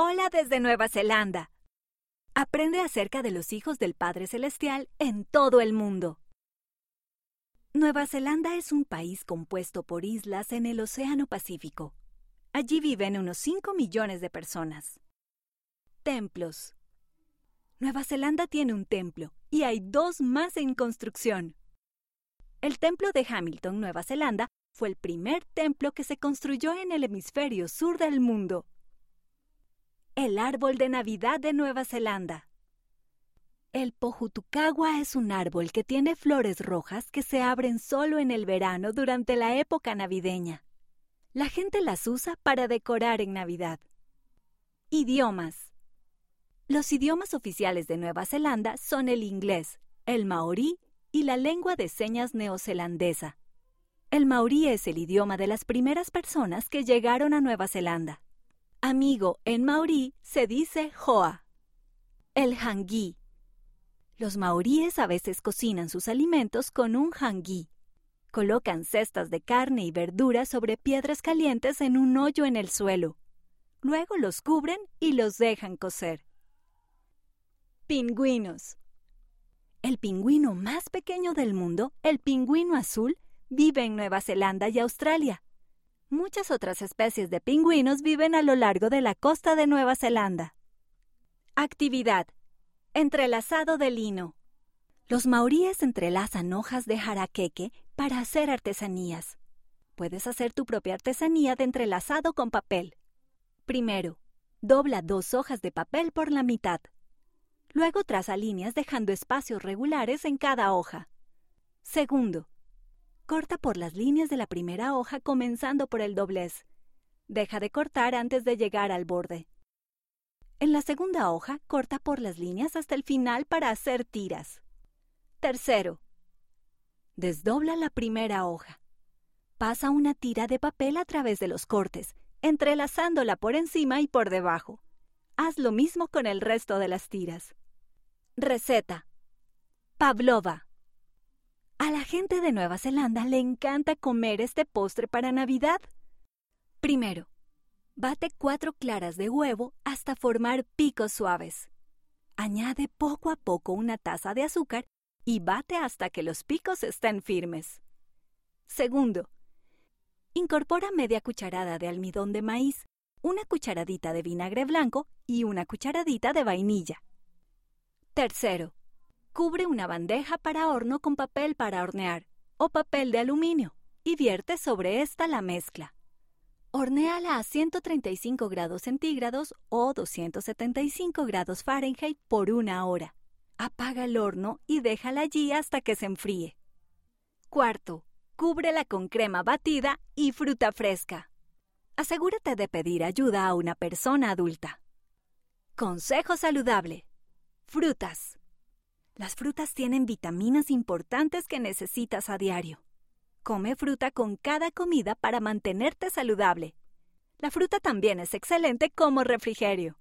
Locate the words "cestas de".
68.84-69.40